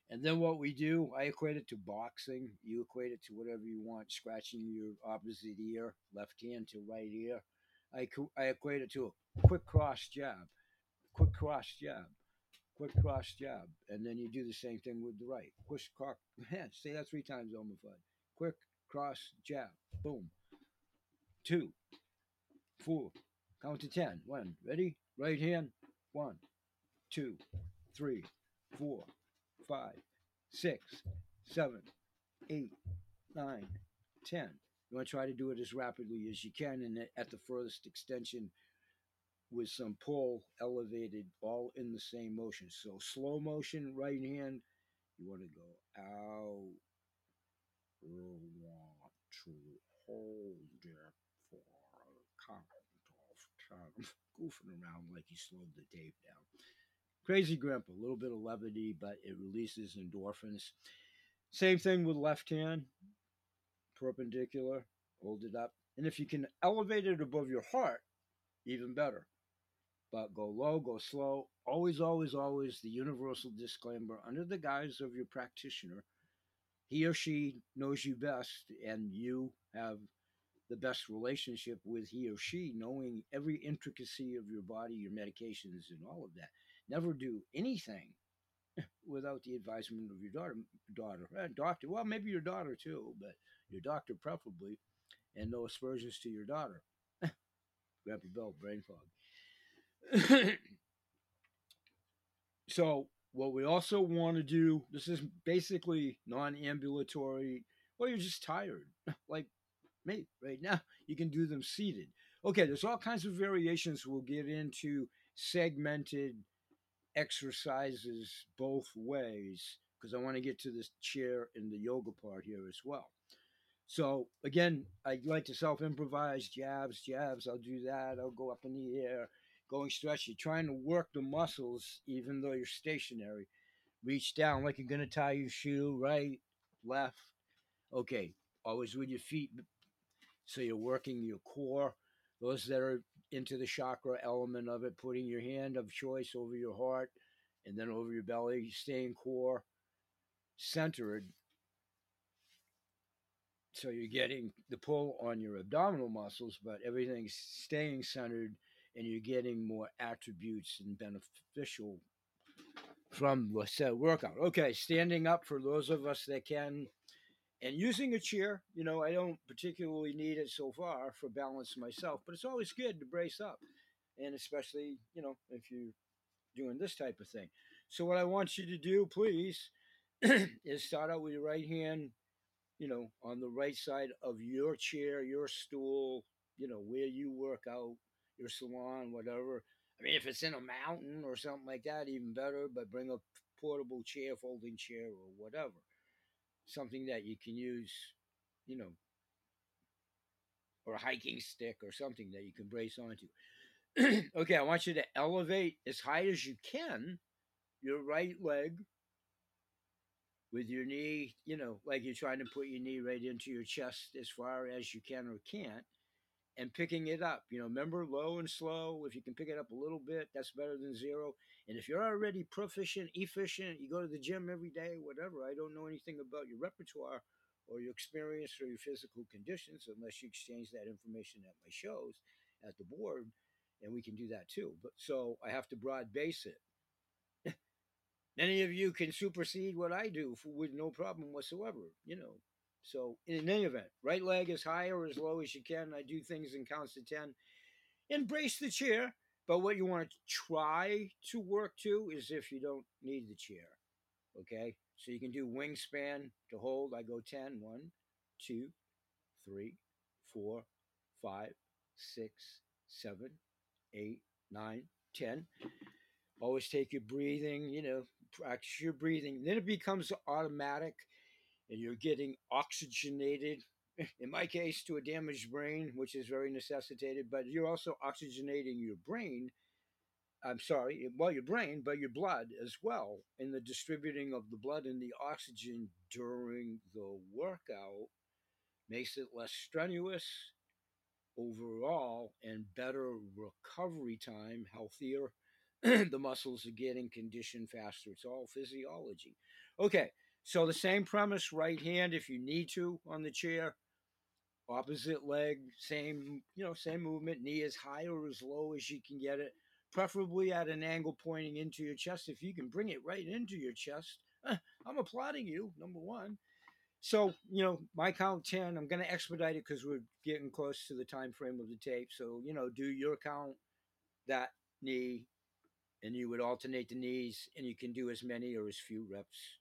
And 0.10 0.24
then 0.24 0.40
what 0.40 0.60
we 0.60 0.74
do, 0.74 1.12
I 1.18 1.24
equate 1.24 1.58
it 1.58 1.68
to 1.70 1.78
boxing. 1.78 2.50
You 2.64 2.82
equate 2.82 3.12
it 3.12 3.24
to 3.28 3.34
whatever 3.34 3.64
you 3.64 3.82
want, 3.84 4.12
scratching 4.12 4.62
your 4.62 5.14
opposite 5.14 5.60
ear, 5.60 5.94
left 6.14 6.34
hand 6.42 6.68
to 6.70 6.84
right 6.90 7.10
ear. 7.14 7.42
I, 7.94 8.08
I 8.38 8.46
equate 8.46 8.82
it 8.82 8.92
to 8.94 9.14
a 9.38 9.48
quick 9.48 9.66
cross 9.66 10.10
jab, 10.14 10.48
quick 11.14 11.34
cross 11.34 11.76
jab 11.82 12.06
quick 12.82 13.00
cross 13.04 13.32
jab, 13.38 13.68
and 13.90 14.04
then 14.04 14.18
you 14.18 14.28
do 14.28 14.44
the 14.44 14.52
same 14.52 14.80
thing 14.80 15.04
with 15.04 15.20
the 15.20 15.26
right. 15.26 15.52
Quick 15.68 15.82
cross, 15.96 16.16
man, 16.52 16.72
say 16.74 16.94
that 16.94 17.08
three 17.08 17.22
times, 17.22 17.52
oh 17.54 17.60
Elmer 17.60 17.76
Fudd. 17.76 17.94
Quick 18.36 18.56
cross 18.90 19.20
jab, 19.46 19.70
boom. 20.04 20.32
Two, 21.44 21.70
four, 22.80 23.12
count 23.62 23.82
to 23.82 23.90
ten. 23.90 24.22
One, 24.26 24.54
ready? 24.66 24.96
Right 25.18 25.40
hand, 25.40 25.70
one, 26.14 26.36
two, 27.12 27.36
three, 27.98 28.24
four, 28.78 29.06
five, 29.68 29.96
six, 30.52 31.02
seven, 31.46 31.82
eight, 32.50 32.72
nine, 33.36 33.68
ten. 34.26 34.50
You 34.90 34.98
want 34.98 35.08
to 35.08 35.12
try 35.12 35.26
to 35.26 35.34
do 35.34 35.50
it 35.50 35.60
as 35.60 35.74
rapidly 35.74 36.28
as 36.30 36.44
you 36.44 36.52
can, 36.56 36.84
and 36.84 37.00
at 37.18 37.30
the 37.32 37.40
furthest 37.48 37.88
extension 37.88 38.52
with 39.52 39.70
some 39.70 39.98
pull 40.04 40.44
elevated 40.62 41.26
all 41.42 41.72
in 41.76 41.92
the 41.92 42.00
same 42.00 42.36
motion. 42.36 42.68
So 42.70 42.98
slow 43.00 43.40
motion, 43.40 43.94
right 43.98 44.22
hand, 44.22 44.62
you 45.18 45.28
want 45.28 45.42
to 45.42 45.48
go 45.56 45.78
out. 45.98 46.70
Hold 48.04 48.42
it 48.44 48.52
count 52.48 52.64
of. 52.72 53.78
Um, 53.78 54.06
goofing 54.42 54.72
around 54.72 55.06
like 55.14 55.26
you 55.30 55.38
slowed 55.38 55.70
the 55.76 55.84
tape 55.98 56.16
down. 56.26 56.42
Crazy 57.26 57.56
Grandpa, 57.56 57.94
a 57.94 58.02
little 58.02 58.18
bit 58.18 58.32
of 58.32 58.40
levity, 58.40 58.96
but 59.00 59.16
it 59.24 59.36
releases 59.40 59.96
endorphins. 59.96 60.72
Same 61.52 61.78
thing 61.78 62.04
with 62.06 62.18
left 62.18 62.50
hand, 62.50 62.84
perpendicular, 64.00 64.84
hold 65.22 65.44
it 65.44 65.56
up. 65.56 65.74
And 65.98 66.08
if 66.08 66.20
you 66.20 66.26
can 66.26 66.48
elevate 66.64 67.06
it 67.06 67.22
above 67.22 67.50
your 67.50 67.64
heart, 67.72 68.02
even 68.66 68.94
better 68.94 69.28
but 70.12 70.34
go 70.34 70.48
low, 70.48 70.80
go 70.80 70.98
slow. 70.98 71.48
Always, 71.66 72.02
always, 72.02 72.36
always 72.36 72.80
the 72.82 72.90
universal 72.90 73.52
disclaimer 73.58 74.20
under 74.28 74.44
the 74.44 74.58
guise 74.58 75.00
of 75.02 75.16
your 75.16 75.26
practitioner. 75.26 76.04
He 76.88 77.06
or 77.06 77.14
she 77.14 77.56
knows 77.76 78.04
you 78.04 78.16
best, 78.16 78.52
and 78.86 79.14
you 79.14 79.54
have 79.74 80.00
the 80.72 80.78
best 80.78 81.10
relationship 81.10 81.80
with 81.84 82.08
he 82.08 82.30
or 82.30 82.38
she, 82.38 82.72
knowing 82.74 83.22
every 83.34 83.58
intricacy 83.58 84.38
of 84.38 84.48
your 84.48 84.62
body, 84.62 84.96
your 84.96 85.12
medications, 85.12 85.90
and 85.90 86.00
all 86.10 86.24
of 86.24 86.34
that. 86.36 86.48
Never 86.90 87.14
do 87.14 87.42
anything 87.54 88.14
without 89.06 89.44
the 89.44 89.54
advisement 89.54 90.10
of 90.12 90.22
your 90.22 90.32
daughter, 90.32 90.56
daughter, 90.96 91.28
uh, 91.38 91.50
doctor. 91.54 91.90
Well, 91.90 92.06
maybe 92.06 92.32
your 92.32 92.40
daughter 92.40 92.78
too, 92.82 93.14
but 93.20 93.34
your 93.70 93.82
doctor 93.82 94.14
preferably, 94.14 94.80
and 95.36 95.52
no 95.52 95.66
aspersions 95.66 96.20
to 96.20 96.30
your 96.30 96.46
daughter. 96.46 96.82
Grandpa 98.06 98.28
Bell, 98.34 98.56
brain 98.60 98.82
fog. 98.88 98.98
so 102.70 103.08
what 103.34 103.54
we 103.54 103.66
also 103.66 104.00
want 104.00 104.38
to 104.38 104.44
do 104.44 104.84
this 104.92 105.08
is 105.08 105.22
basically 105.46 106.18
non-ambulatory 106.28 107.64
well 107.98 108.10
you're 108.10 108.18
just 108.18 108.44
tired 108.44 108.88
like 109.30 109.46
me 110.06 110.26
right 110.44 110.60
now 110.62 110.80
you 111.08 111.16
can 111.16 111.30
do 111.30 111.46
them 111.46 111.64
seated 111.64 112.08
okay 112.46 112.66
there's 112.66 112.84
all 112.84 112.98
kinds 112.98 113.26
of 113.26 113.34
variations 113.34 114.06
we'll 114.06 114.22
get 114.22 114.48
into 114.48 115.08
segmented 115.36 116.36
exercises 117.16 118.46
both 118.58 118.88
ways 118.96 119.78
because 120.00 120.14
i 120.14 120.18
want 120.18 120.36
to 120.36 120.42
get 120.42 120.60
to 120.60 120.72
this 120.72 120.92
chair 121.02 121.50
and 121.56 121.72
the 121.72 121.78
yoga 121.78 122.12
part 122.24 122.46
here 122.46 122.68
as 122.68 122.80
well 122.86 123.10
so 123.88 124.28
again 124.46 124.86
i 125.06 125.20
like 125.26 125.46
to 125.46 125.54
self 125.54 125.82
improvise 125.82 126.48
jabs 126.48 127.02
jabs 127.02 127.48
i'll 127.48 127.58
do 127.58 127.82
that 127.86 128.18
i'll 128.20 128.32
go 128.32 128.50
up 128.50 128.60
in 128.64 128.74
the 128.74 129.00
air 129.00 129.30
going 129.72 129.90
stretch. 129.90 130.28
You're 130.28 130.36
trying 130.38 130.68
to 130.68 130.74
work 130.74 131.08
the 131.14 131.22
muscles 131.22 132.02
even 132.06 132.42
though 132.42 132.52
you're 132.52 132.66
stationary. 132.66 133.48
Reach 134.04 134.36
down 134.36 134.64
like 134.64 134.78
you're 134.78 134.88
going 134.88 135.02
to 135.02 135.08
tie 135.08 135.32
your 135.32 135.50
shoe, 135.50 135.98
right, 136.00 136.40
left. 136.84 137.18
Okay, 137.94 138.34
always 138.66 138.96
with 138.96 139.10
your 139.10 139.20
feet. 139.20 139.52
So 140.46 140.62
you're 140.62 140.76
working 140.76 141.24
your 141.24 141.40
core. 141.40 141.96
Those 142.42 142.66
that 142.66 142.80
are 142.80 143.02
into 143.32 143.58
the 143.58 143.66
chakra 143.66 144.18
element 144.24 144.68
of 144.68 144.84
it, 144.84 144.98
putting 144.98 145.26
your 145.26 145.42
hand 145.42 145.78
of 145.78 145.92
choice 145.92 146.34
over 146.36 146.56
your 146.56 146.76
heart 146.76 147.10
and 147.66 147.78
then 147.78 147.90
over 147.90 148.12
your 148.12 148.24
belly, 148.24 148.72
staying 148.72 149.14
core 149.14 149.64
centered. 150.58 151.26
So 153.74 153.90
you're 153.90 154.08
getting 154.08 154.52
the 154.70 154.78
pull 154.78 155.18
on 155.22 155.40
your 155.40 155.58
abdominal 155.58 156.10
muscles, 156.10 156.60
but 156.64 156.80
everything's 156.86 157.34
staying 157.34 158.04
centered 158.04 158.56
and 158.96 159.06
you're 159.06 159.22
getting 159.22 159.66
more 159.66 159.90
attributes 160.00 160.82
and 160.84 160.98
beneficial 161.00 162.00
from 163.12 163.52
the 163.54 163.66
set 163.66 163.96
workout. 163.96 164.36
Okay, 164.42 164.74
standing 164.74 165.28
up 165.28 165.46
for 165.46 165.60
those 165.60 165.90
of 165.90 166.06
us 166.06 166.26
that 166.28 166.46
can 166.46 166.88
and 167.64 167.76
using 167.76 168.16
a 168.16 168.20
chair, 168.20 168.64
you 168.74 168.84
know, 168.84 169.04
I 169.04 169.12
don't 169.12 169.38
particularly 169.48 170.14
need 170.14 170.38
it 170.38 170.50
so 170.50 170.72
far 170.72 171.14
for 171.20 171.30
balance 171.30 171.78
myself, 171.78 172.22
but 172.26 172.34
it's 172.34 172.46
always 172.46 172.72
good 172.72 173.00
to 173.00 173.06
brace 173.06 173.40
up. 173.40 173.60
And 174.18 174.34
especially, 174.34 174.98
you 175.14 175.22
know, 175.22 175.38
if 175.52 175.70
you're 175.70 175.92
doing 176.56 176.78
this 176.80 176.96
type 176.96 177.20
of 177.20 177.28
thing. 177.28 177.50
So 177.90 178.06
what 178.06 178.18
I 178.18 178.24
want 178.24 178.58
you 178.58 178.66
to 178.66 178.78
do, 178.78 179.08
please, 179.12 179.70
is 180.66 180.84
start 180.84 181.12
out 181.12 181.22
with 181.22 181.34
your 181.34 181.46
right 181.46 181.68
hand, 181.68 182.10
you 182.80 182.88
know, 182.88 183.12
on 183.24 183.40
the 183.40 183.48
right 183.48 183.76
side 183.76 184.10
of 184.24 184.42
your 184.42 184.76
chair, 184.76 185.24
your 185.24 185.48
stool, 185.48 186.26
you 186.58 186.68
know, 186.68 186.82
where 186.84 187.06
you 187.06 187.32
work 187.32 187.64
out, 187.70 187.96
your 188.40 188.50
salon, 188.50 189.12
whatever. 189.12 189.64
I 190.00 190.04
mean, 190.04 190.16
if 190.16 190.26
it's 190.26 190.44
in 190.44 190.56
a 190.56 190.60
mountain 190.60 191.22
or 191.24 191.36
something 191.36 191.68
like 191.68 191.84
that, 191.84 192.10
even 192.10 192.34
better, 192.34 192.66
but 192.74 192.92
bring 192.92 193.12
a 193.12 193.18
portable 193.60 194.02
chair, 194.04 194.34
folding 194.42 194.78
chair, 194.78 195.06
or 195.06 195.30
whatever 195.38 195.74
something 196.66 197.06
that 197.06 197.26
you 197.26 197.36
can 197.44 197.56
use, 197.56 197.92
you 198.68 198.78
know, 198.78 198.92
or 200.86 200.96
a 200.96 201.00
hiking 201.00 201.40
stick 201.40 201.78
or 201.84 201.92
something 201.92 202.32
that 202.32 202.44
you 202.44 202.52
can 202.56 202.68
brace 202.68 202.98
onto. 203.00 203.28
okay, 204.38 204.56
I 204.56 204.62
want 204.62 204.88
you 204.88 204.94
to 204.96 205.04
elevate 205.16 205.78
as 205.88 206.00
high 206.00 206.28
as 206.28 206.46
you 206.46 206.56
can 206.72 207.20
your 207.82 208.04
right 208.04 208.36
leg 208.42 208.76
with 210.54 210.68
your 210.68 210.86
knee, 210.86 211.36
you 211.46 211.58
know, 211.58 211.80
like 211.86 212.04
you're 212.04 212.14
trying 212.14 212.40
to 212.40 212.46
put 212.54 212.68
your 212.68 212.82
knee 212.82 213.00
right 213.00 213.24
into 213.24 213.52
your 213.52 213.64
chest 213.64 214.10
as 214.20 214.30
far 214.30 214.68
as 214.68 214.94
you 214.94 215.02
can 215.08 215.28
or 215.28 215.38
can't 215.50 215.84
and 216.58 216.74
picking 216.74 217.08
it 217.08 217.22
up. 217.22 217.44
You 217.50 217.60
know, 217.60 217.66
remember 217.66 218.06
low 218.06 218.40
and 218.40 218.50
slow. 218.50 219.06
If 219.08 219.16
you 219.16 219.22
can 219.22 219.34
pick 219.34 219.50
it 219.50 219.58
up 219.58 219.72
a 219.72 219.76
little 219.76 220.02
bit, 220.06 220.30
that's 220.34 220.52
better 220.52 220.78
than 220.78 220.96
zero. 220.96 221.34
And 221.68 221.78
if 221.78 221.88
you're 221.88 222.04
already 222.04 222.44
proficient, 222.44 223.10
efficient, 223.16 223.80
you 223.80 223.90
go 223.90 224.02
to 224.02 224.08
the 224.08 224.20
gym 224.20 224.50
every 224.52 224.70
day, 224.70 224.98
whatever. 225.02 225.46
I 225.46 225.54
don't 225.56 225.74
know 225.76 225.88
anything 225.88 226.18
about 226.20 226.48
your 226.48 226.60
repertoire 226.60 227.24
or 227.68 227.80
your 227.80 227.92
experience 227.92 228.54
or 228.62 228.68
your 228.68 228.78
physical 228.78 229.24
conditions 229.32 229.86
unless 229.88 230.22
you 230.22 230.28
exchange 230.28 230.70
that 230.72 230.90
information 230.90 231.42
at 231.48 231.56
my 231.64 231.70
shows 231.72 232.16
at 232.68 232.78
the 232.78 232.84
board, 232.84 233.26
and 233.82 233.94
we 233.94 234.02
can 234.02 234.16
do 234.16 234.28
that 234.28 234.50
too. 234.50 234.74
But 234.84 234.92
so 234.98 235.38
I 235.46 235.50
have 235.52 235.68
to 235.70 235.76
broad 235.76 236.14
base 236.14 236.46
it. 236.46 237.56
Any 238.40 238.64
of 238.64 238.74
you 238.74 238.92
can 238.92 239.12
supersede 239.12 239.78
what 239.78 239.92
I 239.92 240.10
do 240.10 240.36
for, 240.42 240.54
with 240.54 240.72
no 240.74 240.92
problem 240.92 241.34
whatsoever, 241.34 241.94
you 242.06 242.16
know. 242.16 242.40
So 242.84 243.18
in 243.28 243.48
any 243.50 243.64
event, 243.64 243.88
right 244.04 244.24
leg 244.24 244.50
as 244.50 244.64
high 244.64 244.90
or 244.90 245.08
as 245.08 245.18
low 245.18 245.40
as 245.40 245.54
you 245.54 245.62
can. 245.62 245.94
I 245.96 246.02
do 246.02 246.20
things 246.20 246.54
in 246.54 246.66
counts 246.66 246.94
to 246.96 247.02
10. 247.02 247.34
Embrace 248.10 248.58
the 248.58 248.70
chair. 248.70 249.14
But 249.48 249.60
what 249.60 249.76
you 249.76 249.86
want 249.86 250.10
to 250.10 250.16
try 250.28 251.10
to 251.32 251.40
work 251.40 251.74
to 251.84 252.10
is 252.16 252.32
if 252.32 252.52
you 252.52 252.60
don't 252.62 252.86
need 253.04 253.28
the 253.28 253.36
chair. 253.36 253.68
Okay. 254.40 254.76
So 254.98 255.12
you 255.12 255.20
can 255.20 255.32
do 255.32 255.48
wingspan 255.48 256.30
to 256.52 256.58
hold. 256.58 256.94
I 256.96 257.02
go 257.02 257.20
10. 257.28 257.60
1, 257.60 257.80
2, 258.48 258.68
3, 259.50 259.74
4, 260.34 260.64
5, 261.22 261.50
6, 261.96 262.32
7, 262.88 263.18
8, 263.94 264.20
9, 264.52 264.84
10. 265.16 265.46
Always 266.40 266.70
take 266.70 266.94
your 266.94 267.02
breathing, 267.02 267.64
you 267.64 267.82
know, 267.82 268.04
practice 268.32 268.82
your 268.82 268.94
breathing. 268.94 269.44
Then 269.44 269.58
it 269.58 269.66
becomes 269.66 270.12
automatic 270.28 270.96
and 271.72 271.80
you're 271.80 271.96
getting 271.96 272.36
oxygenated 272.52 273.64
in 274.20 274.30
my 274.30 274.46
case 274.46 274.84
to 274.84 274.98
a 274.98 275.02
damaged 275.02 275.52
brain 275.52 275.92
which 275.96 276.16
is 276.16 276.28
very 276.28 276.52
necessitated 276.52 277.26
but 277.32 277.46
you're 277.46 277.68
also 277.68 277.98
oxygenating 278.06 278.80
your 278.80 278.98
brain 279.08 279.50
i'm 280.44 280.60
sorry 280.60 281.10
well 281.18 281.32
your 281.32 281.44
brain 281.44 281.82
but 281.84 281.98
your 281.98 282.10
blood 282.10 282.48
as 282.64 282.76
well 282.84 283.20
in 283.40 283.52
the 283.52 283.62
distributing 283.62 284.34
of 284.34 284.44
the 284.52 284.58
blood 284.58 284.86
and 284.86 285.02
the 285.02 285.14
oxygen 285.26 285.88
during 286.12 286.80
the 286.94 287.20
workout 287.34 288.08
makes 288.90 289.18
it 289.18 289.28
less 289.34 289.52
strenuous 289.52 290.26
overall 291.38 292.34
and 292.44 292.66
better 292.76 293.14
recovery 293.36 294.20
time 294.24 294.66
healthier 294.74 295.32
the 295.84 296.20
muscles 296.20 296.68
are 296.68 296.78
getting 296.78 297.10
conditioned 297.12 297.68
faster. 297.72 298.12
It's 298.12 298.26
all 298.26 298.48
physiology. 298.54 299.36
Okay 299.80 300.12
so 300.44 300.66
the 300.66 300.74
same 300.74 301.06
premise, 301.06 301.54
right 301.54 301.82
hand 301.82 302.14
if 302.14 302.30
you 302.30 302.40
need 302.40 302.70
to 302.74 303.00
on 303.08 303.24
the 303.24 303.32
chair, 303.32 303.76
opposite 304.70 305.28
leg, 305.28 305.60
same, 305.78 306.42
you 306.56 306.64
know, 306.64 306.74
same 306.74 307.04
movement, 307.04 307.42
knee 307.42 307.64
as 307.64 307.76
high 307.76 308.08
or 308.08 308.28
as 308.28 308.42
low 308.42 308.74
as 308.76 308.90
you 308.90 309.00
can 309.06 309.20
get 309.20 309.40
it, 309.40 309.54
preferably 309.92 310.52
at 310.52 310.68
an 310.68 310.84
angle 310.84 311.16
pointing 311.24 311.58
into 311.58 311.84
your 311.84 311.96
chest. 311.96 312.30
If 312.30 312.42
you 312.42 312.54
can 312.54 312.70
bring 312.70 312.90
it 312.90 313.06
right 313.06 313.28
into 313.28 313.56
your 313.56 313.74
chest, 313.74 314.18
eh, 314.48 314.56
I'm 314.88 314.98
applauding 314.98 315.48
you, 315.48 315.72
number 315.80 316.00
one. 316.00 316.38
So, 317.02 317.34
you 317.50 317.64
know, 317.64 317.80
my 317.96 318.12
count 318.12 318.46
10, 318.46 318.78
I'm 318.78 318.88
going 318.88 319.02
to 319.02 319.12
expedite 319.12 319.56
it 319.56 319.64
because 319.68 319.84
we're 319.84 320.04
getting 320.24 320.52
close 320.52 320.86
to 320.88 320.94
the 320.94 321.06
time 321.06 321.34
frame 321.34 321.60
of 321.60 321.68
the 321.68 321.78
tape. 321.84 322.10
So, 322.16 322.42
you 322.46 322.54
know, 322.54 322.70
do 322.70 322.86
your 322.86 323.18
count, 323.18 323.54
that 324.28 324.50
knee, 324.84 325.26
and 326.04 326.16
you 326.16 326.30
would 326.30 326.42
alternate 326.42 326.90
the 326.90 326.96
knees, 326.96 327.50
and 327.58 327.66
you 327.66 327.76
can 327.76 327.92
do 327.92 328.12
as 328.12 328.24
many 328.24 328.56
or 328.56 328.68
as 328.68 328.78
few 328.78 329.06
reps 329.12 329.61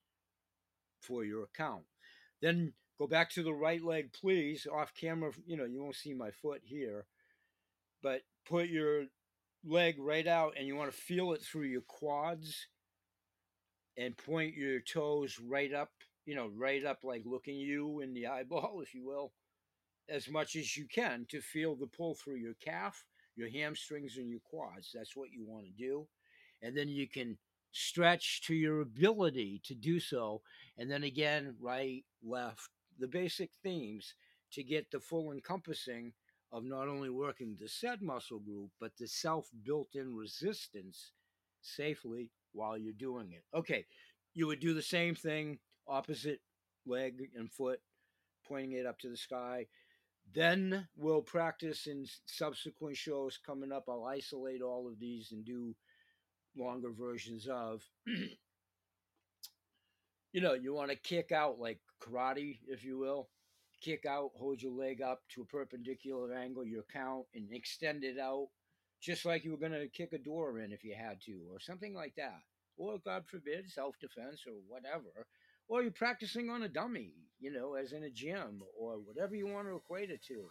for 1.00 1.24
your 1.24 1.44
account. 1.44 1.84
Then 2.40 2.72
go 2.98 3.06
back 3.06 3.30
to 3.30 3.42
the 3.42 3.54
right 3.54 3.82
leg, 3.82 4.12
please, 4.12 4.66
off 4.72 4.92
camera. 4.94 5.32
You 5.46 5.56
know, 5.56 5.64
you 5.64 5.82
won't 5.82 5.96
see 5.96 6.14
my 6.14 6.30
foot 6.30 6.62
here, 6.64 7.06
but 8.02 8.22
put 8.46 8.68
your 8.68 9.04
leg 9.64 9.96
right 9.98 10.26
out 10.26 10.54
and 10.56 10.66
you 10.66 10.76
want 10.76 10.90
to 10.90 10.96
feel 10.96 11.32
it 11.32 11.42
through 11.42 11.64
your 11.64 11.82
quads 11.82 12.66
and 13.96 14.16
point 14.16 14.54
your 14.54 14.80
toes 14.80 15.38
right 15.38 15.72
up, 15.74 15.90
you 16.24 16.34
know, 16.34 16.50
right 16.56 16.84
up, 16.84 17.00
like 17.04 17.22
looking 17.26 17.56
you 17.56 18.00
in 18.00 18.14
the 18.14 18.26
eyeball, 18.26 18.80
if 18.82 18.94
you 18.94 19.04
will, 19.04 19.32
as 20.08 20.28
much 20.28 20.56
as 20.56 20.76
you 20.76 20.86
can 20.86 21.26
to 21.28 21.40
feel 21.40 21.76
the 21.76 21.86
pull 21.86 22.14
through 22.14 22.36
your 22.36 22.54
calf, 22.64 23.04
your 23.36 23.50
hamstrings, 23.50 24.16
and 24.16 24.30
your 24.30 24.40
quads. 24.40 24.90
That's 24.94 25.16
what 25.16 25.30
you 25.30 25.44
want 25.44 25.66
to 25.66 25.72
do. 25.72 26.06
And 26.62 26.76
then 26.76 26.88
you 26.88 27.08
can 27.08 27.38
stretch 27.72 28.42
to 28.42 28.54
your 28.54 28.80
ability 28.80 29.60
to 29.64 29.74
do 29.74 30.00
so. 30.00 30.42
And 30.78 30.90
then 30.90 31.04
again, 31.04 31.54
right, 31.60 32.04
left, 32.22 32.68
the 32.98 33.06
basic 33.08 33.50
themes 33.62 34.14
to 34.52 34.62
get 34.62 34.90
the 34.90 35.00
full 35.00 35.32
encompassing 35.32 36.12
of 36.52 36.64
not 36.64 36.88
only 36.88 37.10
working 37.10 37.56
the 37.58 37.68
said 37.68 38.02
muscle 38.02 38.40
group, 38.40 38.70
but 38.80 38.92
the 38.98 39.06
self 39.06 39.48
built 39.64 39.94
in 39.94 40.16
resistance 40.16 41.12
safely 41.62 42.30
while 42.52 42.76
you're 42.76 42.92
doing 42.92 43.30
it. 43.32 43.44
Okay, 43.56 43.86
you 44.34 44.46
would 44.46 44.60
do 44.60 44.74
the 44.74 44.82
same 44.82 45.14
thing, 45.14 45.58
opposite 45.86 46.40
leg 46.86 47.30
and 47.36 47.50
foot, 47.52 47.80
pointing 48.46 48.72
it 48.72 48.86
up 48.86 48.98
to 48.98 49.08
the 49.08 49.16
sky. 49.16 49.66
Then 50.32 50.88
we'll 50.96 51.22
practice 51.22 51.86
in 51.86 52.06
subsequent 52.26 52.96
shows 52.96 53.38
coming 53.44 53.72
up. 53.72 53.84
I'll 53.88 54.04
isolate 54.04 54.62
all 54.62 54.88
of 54.88 54.98
these 54.98 55.32
and 55.32 55.44
do 55.44 55.74
longer 56.56 56.90
versions 56.90 57.46
of 57.46 57.82
you 60.32 60.40
know 60.40 60.54
you 60.54 60.74
want 60.74 60.90
to 60.90 60.96
kick 60.96 61.32
out 61.32 61.58
like 61.58 61.78
karate 62.02 62.58
if 62.68 62.84
you 62.84 62.98
will. 62.98 63.28
Kick 63.80 64.04
out 64.04 64.30
hold 64.36 64.60
your 64.60 64.72
leg 64.72 65.00
up 65.00 65.22
to 65.34 65.42
a 65.42 65.46
perpendicular 65.46 66.34
angle 66.34 66.66
your 66.66 66.84
count 66.92 67.24
and 67.34 67.48
extend 67.50 68.04
it 68.04 68.18
out 68.18 68.48
just 69.00 69.24
like 69.24 69.42
you 69.42 69.52
were 69.52 69.56
going 69.56 69.72
to 69.72 69.88
kick 69.88 70.12
a 70.12 70.18
door 70.18 70.60
in 70.60 70.70
if 70.72 70.84
you 70.84 70.94
had 70.94 71.18
to 71.22 71.40
or 71.50 71.58
something 71.58 71.94
like 71.94 72.14
that. 72.16 72.40
Or 72.76 72.98
god 72.98 73.24
forbid 73.26 73.70
self-defense 73.70 74.44
or 74.46 74.52
whatever. 74.68 75.26
Or 75.68 75.82
you're 75.82 75.92
practicing 75.92 76.50
on 76.50 76.62
a 76.62 76.68
dummy 76.68 77.14
you 77.38 77.50
know 77.50 77.74
as 77.74 77.92
in 77.92 78.02
a 78.02 78.10
gym 78.10 78.62
or 78.78 78.96
whatever 78.98 79.34
you 79.34 79.46
want 79.46 79.66
to 79.68 79.76
equate 79.76 80.10
it 80.10 80.22
to. 80.24 80.50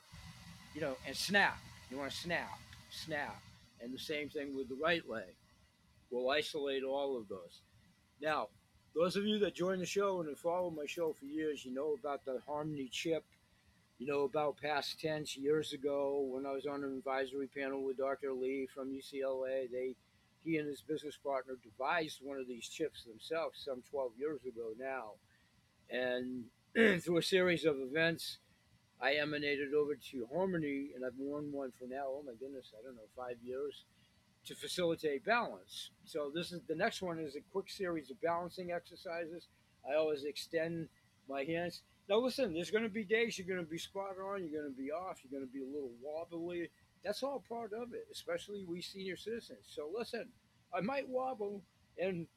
You 0.73 0.81
know 0.81 0.97
and 1.05 1.15
snap. 1.15 1.59
You 1.91 1.97
want 1.97 2.11
to 2.11 2.17
snap 2.17 2.57
snap. 2.91 3.41
And 3.81 3.93
the 3.93 3.99
same 3.99 4.29
thing 4.29 4.55
with 4.55 4.67
the 4.67 4.75
right 4.75 5.07
leg 5.07 5.35
We'll 6.11 6.29
isolate 6.29 6.83
all 6.83 7.17
of 7.17 7.27
those. 7.27 7.61
Now, 8.21 8.47
those 8.95 9.15
of 9.15 9.25
you 9.25 9.39
that 9.39 9.55
join 9.55 9.79
the 9.79 9.85
show 9.85 10.19
and 10.19 10.29
have 10.29 10.39
followed 10.39 10.75
my 10.75 10.85
show 10.87 11.13
for 11.13 11.25
years, 11.25 11.63
you 11.63 11.73
know 11.73 11.95
about 11.97 12.25
the 12.25 12.41
Harmony 12.47 12.89
chip 12.91 13.23
you 13.99 14.07
know, 14.07 14.21
about 14.21 14.57
past 14.57 14.99
tense 14.99 15.37
years 15.37 15.73
ago 15.73 16.25
when 16.31 16.45
I 16.45 16.51
was 16.51 16.65
on 16.65 16.85
an 16.85 16.97
advisory 16.97 17.47
panel 17.47 17.83
with 17.83 17.97
Dr. 17.97 18.31
Lee 18.31 18.67
from 18.73 18.93
UCLA. 18.93 19.69
They, 19.69 19.95
he 20.41 20.57
and 20.57 20.69
his 20.69 20.81
business 20.81 21.17
partner 21.21 21.55
devised 21.61 22.19
one 22.23 22.39
of 22.39 22.47
these 22.47 22.69
chips 22.69 23.03
themselves 23.03 23.61
some 23.63 23.83
12 23.91 24.11
years 24.17 24.39
ago 24.45 24.71
now. 24.79 25.11
And 25.91 26.45
through 27.03 27.17
a 27.17 27.21
series 27.21 27.65
of 27.65 27.75
events, 27.77 28.37
I 29.01 29.15
emanated 29.15 29.73
over 29.73 29.95
to 30.11 30.27
Harmony, 30.33 30.91
and 30.95 31.05
I've 31.05 31.17
worn 31.17 31.51
one 31.51 31.71
for 31.77 31.85
now. 31.85 32.05
Oh 32.07 32.23
my 32.25 32.33
goodness, 32.39 32.71
I 32.79 32.83
don't 32.83 32.95
know, 32.95 33.09
five 33.17 33.35
years 33.43 33.83
to 34.45 34.55
facilitate 34.55 35.25
balance. 35.25 35.91
So 36.05 36.31
this 36.33 36.51
is 36.51 36.61
the 36.67 36.75
next 36.75 37.01
one 37.01 37.19
is 37.19 37.35
a 37.35 37.41
quick 37.51 37.69
series 37.69 38.09
of 38.09 38.21
balancing 38.21 38.71
exercises. 38.71 39.47
I 39.89 39.95
always 39.95 40.23
extend 40.23 40.87
my 41.29 41.43
hands. 41.43 41.81
Now 42.09 42.17
listen, 42.17 42.53
there's 42.53 42.71
going 42.71 42.83
to 42.83 42.89
be 42.89 43.03
days 43.03 43.37
you're 43.37 43.47
going 43.47 43.65
to 43.65 43.69
be 43.69 43.77
spot 43.77 44.15
on, 44.19 44.43
you're 44.43 44.61
going 44.61 44.73
to 44.73 44.81
be 44.81 44.91
off, 44.91 45.19
you're 45.23 45.39
going 45.39 45.47
to 45.47 45.53
be 45.53 45.63
a 45.63 45.67
little 45.67 45.91
wobbly. 46.01 46.69
That's 47.03 47.23
all 47.23 47.43
part 47.47 47.71
of 47.73 47.93
it, 47.93 48.07
especially 48.11 48.65
we 48.67 48.81
senior 48.81 49.15
citizens. 49.15 49.65
So 49.69 49.89
listen, 49.95 50.27
I 50.75 50.81
might 50.81 51.07
wobble, 51.07 51.61
and 51.97 52.27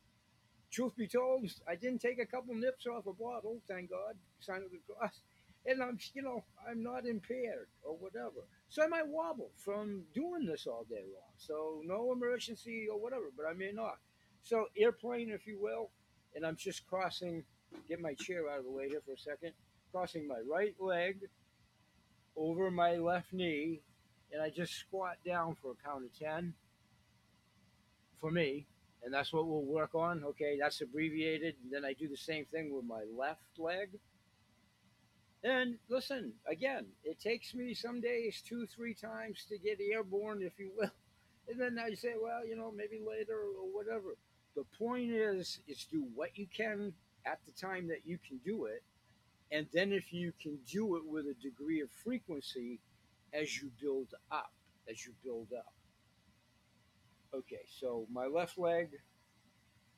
truth 0.70 0.96
be 0.96 1.08
told, 1.08 1.50
I 1.68 1.74
didn't 1.74 2.00
take 2.00 2.18
a 2.18 2.26
couple 2.26 2.54
nips 2.54 2.86
off 2.86 3.06
a 3.06 3.12
bottle, 3.12 3.60
thank 3.68 3.90
God, 3.90 4.16
sign 4.40 4.62
of 4.62 4.70
the 4.70 4.78
cross 4.86 5.20
and 5.66 5.82
I'm, 5.82 5.98
you 6.14 6.22
know, 6.22 6.44
I'm 6.68 6.82
not 6.82 7.06
impaired 7.06 7.68
or 7.82 7.96
whatever. 7.96 8.46
So 8.68 8.82
I 8.82 8.86
might 8.86 9.06
wobble 9.06 9.50
from 9.56 10.02
doing 10.14 10.44
this 10.46 10.66
all 10.66 10.84
day 10.88 11.04
long. 11.12 11.30
So 11.36 11.82
no 11.84 12.12
emergency 12.12 12.86
or 12.90 12.98
whatever, 12.98 13.26
but 13.36 13.46
I 13.46 13.52
may 13.52 13.70
not. 13.72 13.98
So 14.42 14.66
airplane, 14.76 15.30
if 15.30 15.46
you 15.46 15.58
will, 15.60 15.90
and 16.34 16.44
I'm 16.44 16.56
just 16.56 16.86
crossing, 16.86 17.44
get 17.88 18.00
my 18.00 18.14
chair 18.14 18.50
out 18.50 18.58
of 18.58 18.64
the 18.64 18.70
way 18.70 18.88
here 18.88 19.02
for 19.04 19.12
a 19.12 19.18
second, 19.18 19.52
crossing 19.92 20.26
my 20.26 20.40
right 20.50 20.74
leg 20.80 21.20
over 22.36 22.70
my 22.70 22.96
left 22.96 23.32
knee, 23.32 23.82
and 24.32 24.42
I 24.42 24.50
just 24.50 24.74
squat 24.74 25.18
down 25.24 25.56
for 25.60 25.72
a 25.72 25.88
count 25.88 26.04
of 26.04 26.18
10 26.18 26.54
for 28.20 28.30
me. 28.30 28.66
And 29.04 29.12
that's 29.12 29.32
what 29.32 29.46
we'll 29.46 29.64
work 29.64 29.94
on. 29.94 30.22
Okay, 30.24 30.56
that's 30.60 30.80
abbreviated. 30.80 31.56
And 31.62 31.72
then 31.72 31.84
I 31.84 31.92
do 31.92 32.08
the 32.08 32.16
same 32.16 32.44
thing 32.46 32.72
with 32.72 32.84
my 32.84 33.02
left 33.18 33.58
leg 33.58 33.90
and 35.44 35.76
listen, 35.88 36.32
again, 36.46 36.86
it 37.04 37.20
takes 37.20 37.54
me 37.54 37.74
some 37.74 38.00
days 38.00 38.42
two, 38.46 38.66
three 38.66 38.94
times 38.94 39.44
to 39.48 39.58
get 39.58 39.78
airborne, 39.80 40.42
if 40.42 40.58
you 40.58 40.70
will. 40.76 40.90
And 41.48 41.60
then 41.60 41.76
I 41.76 41.92
say, 41.94 42.14
well, 42.22 42.46
you 42.46 42.54
know, 42.54 42.70
maybe 42.70 43.00
later 43.04 43.34
or 43.36 43.66
whatever. 43.74 44.14
The 44.54 44.62
point 44.78 45.10
is, 45.10 45.58
is 45.66 45.84
do 45.90 46.06
what 46.14 46.38
you 46.38 46.46
can 46.56 46.92
at 47.26 47.40
the 47.44 47.52
time 47.52 47.88
that 47.88 48.06
you 48.06 48.16
can 48.26 48.38
do 48.44 48.66
it. 48.66 48.84
And 49.50 49.66
then 49.74 49.92
if 49.92 50.12
you 50.12 50.32
can 50.40 50.58
do 50.70 50.96
it 50.96 51.02
with 51.04 51.26
a 51.26 51.34
degree 51.42 51.80
of 51.80 51.90
frequency 51.90 52.78
as 53.32 53.60
you 53.60 53.72
build 53.82 54.14
up, 54.30 54.52
as 54.88 55.04
you 55.04 55.12
build 55.24 55.48
up. 55.56 55.74
Okay, 57.34 57.64
so 57.80 58.06
my 58.10 58.26
left 58.26 58.56
leg 58.56 58.90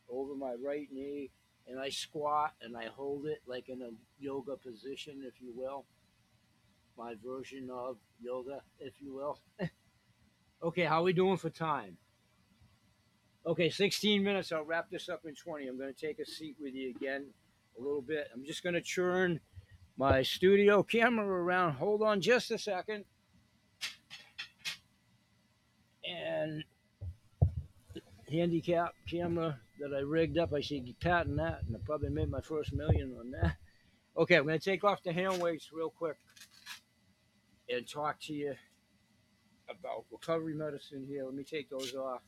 over 0.08 0.34
my 0.34 0.54
right 0.64 0.88
knee, 0.90 1.30
and 1.68 1.80
I 1.80 1.88
squat 1.88 2.54
and 2.60 2.76
I 2.76 2.86
hold 2.86 3.26
it 3.26 3.42
like 3.46 3.68
in 3.68 3.82
a 3.82 3.90
yoga 4.18 4.56
position, 4.56 5.22
if 5.26 5.40
you 5.40 5.52
will. 5.54 5.84
My 6.96 7.14
version 7.24 7.70
of 7.72 7.96
yoga, 8.22 8.60
if 8.78 8.94
you 9.00 9.14
will. 9.14 9.40
okay, 10.62 10.84
how 10.84 11.00
are 11.00 11.04
we 11.04 11.12
doing 11.12 11.36
for 11.36 11.50
time? 11.50 11.96
Okay, 13.46 13.68
16 13.68 14.22
minutes. 14.22 14.52
I'll 14.52 14.64
wrap 14.64 14.90
this 14.90 15.08
up 15.08 15.22
in 15.26 15.34
20. 15.34 15.66
I'm 15.66 15.76
going 15.78 15.92
to 15.92 16.06
take 16.06 16.18
a 16.18 16.26
seat 16.26 16.56
with 16.60 16.74
you 16.74 16.90
again 16.90 17.26
a 17.78 17.82
little 17.82 18.00
bit. 18.00 18.28
I'm 18.32 18.44
just 18.44 18.62
going 18.62 18.74
to 18.74 18.80
churn 18.80 19.40
my 19.96 20.22
studio 20.22 20.82
camera 20.82 21.26
around. 21.26 21.74
Hold 21.74 22.02
on 22.02 22.20
just 22.20 22.50
a 22.50 22.58
second. 22.58 23.04
And 26.08 26.64
handicap 28.30 28.94
camera 29.10 29.58
that 29.80 29.94
I 29.94 30.00
rigged 30.00 30.38
up. 30.38 30.52
I 30.52 30.60
should 30.60 30.98
patent 31.00 31.36
that, 31.36 31.62
and 31.66 31.76
I 31.76 31.78
probably 31.84 32.10
made 32.10 32.30
my 32.30 32.40
first 32.40 32.72
million 32.72 33.16
on 33.18 33.30
that. 33.32 33.56
Okay, 34.16 34.36
I'm 34.36 34.46
going 34.46 34.58
to 34.58 34.64
take 34.64 34.84
off 34.84 35.02
the 35.02 35.12
hand 35.12 35.42
weights 35.42 35.70
real 35.72 35.90
quick 35.90 36.16
and 37.68 37.88
talk 37.88 38.20
to 38.22 38.32
you 38.32 38.54
about 39.68 40.04
recovery 40.12 40.54
medicine 40.54 41.06
here. 41.08 41.24
Let 41.24 41.34
me 41.34 41.44
take 41.44 41.68
those 41.70 41.94
off. 41.94 42.22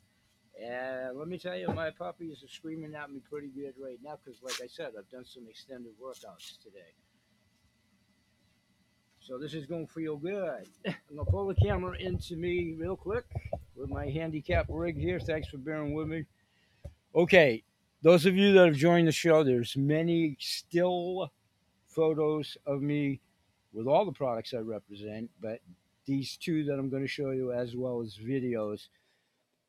And 0.61 1.19
let 1.19 1.29
me 1.29 1.39
tell 1.39 1.57
you, 1.57 1.69
my 1.69 1.91
puppies 1.91 2.43
are 2.43 2.49
screaming 2.49 2.95
at 2.95 3.11
me 3.11 3.21
pretty 3.31 3.49
good 3.49 3.75
right 3.79 3.99
now 4.03 4.19
because, 4.25 4.43
like 4.43 4.61
I 4.63 4.67
said, 4.67 4.93
I've 4.99 5.11
done 5.11 5.27
some 5.27 5.45
extended 5.49 5.93
workouts 6.03 6.59
today. 6.63 6.95
So 9.27 9.39
this 9.39 9.55
is 9.55 9.67
going 9.67 9.89
to 9.89 9.93
feel 9.93 10.17
good. 10.17 10.69
I'm 10.87 10.95
going 11.13 11.25
to 11.25 11.31
pull 11.33 11.49
the 11.49 11.55
camera 11.57 11.97
into 11.99 12.37
me 12.37 12.77
real 12.79 12.95
quick 12.95 13.25
with 13.75 13.91
my 13.91 14.07
handicap 14.07 14.67
rig 14.69 14.97
here. 14.97 15.19
Thanks 15.19 15.49
for 15.49 15.59
bearing 15.59 15.95
with 15.95 16.07
me. 16.07 16.27
Okay, 17.13 17.65
those 18.03 18.25
of 18.25 18.37
you 18.37 18.53
that 18.53 18.67
have 18.67 18.77
joined 18.77 19.09
the 19.09 19.13
show, 19.13 19.43
there's 19.43 19.77
many 19.77 20.37
still 20.39 21.33
photos 21.89 22.57
of 22.67 22.83
me 22.83 23.21
with 23.73 23.89
all 23.89 24.05
the 24.05 24.13
products 24.13 24.55
I 24.55 24.59
represent, 24.59 25.29
but 25.43 25.59
these 26.07 26.37
two 26.37 26.63
that 26.63 26.79
I'm 26.79 26.89
going 26.89 27.03
to 27.03 27.09
show 27.09 27.31
you 27.33 27.51
as 27.53 27.75
well 27.75 28.01
as 28.01 28.17
videos. 28.17 28.87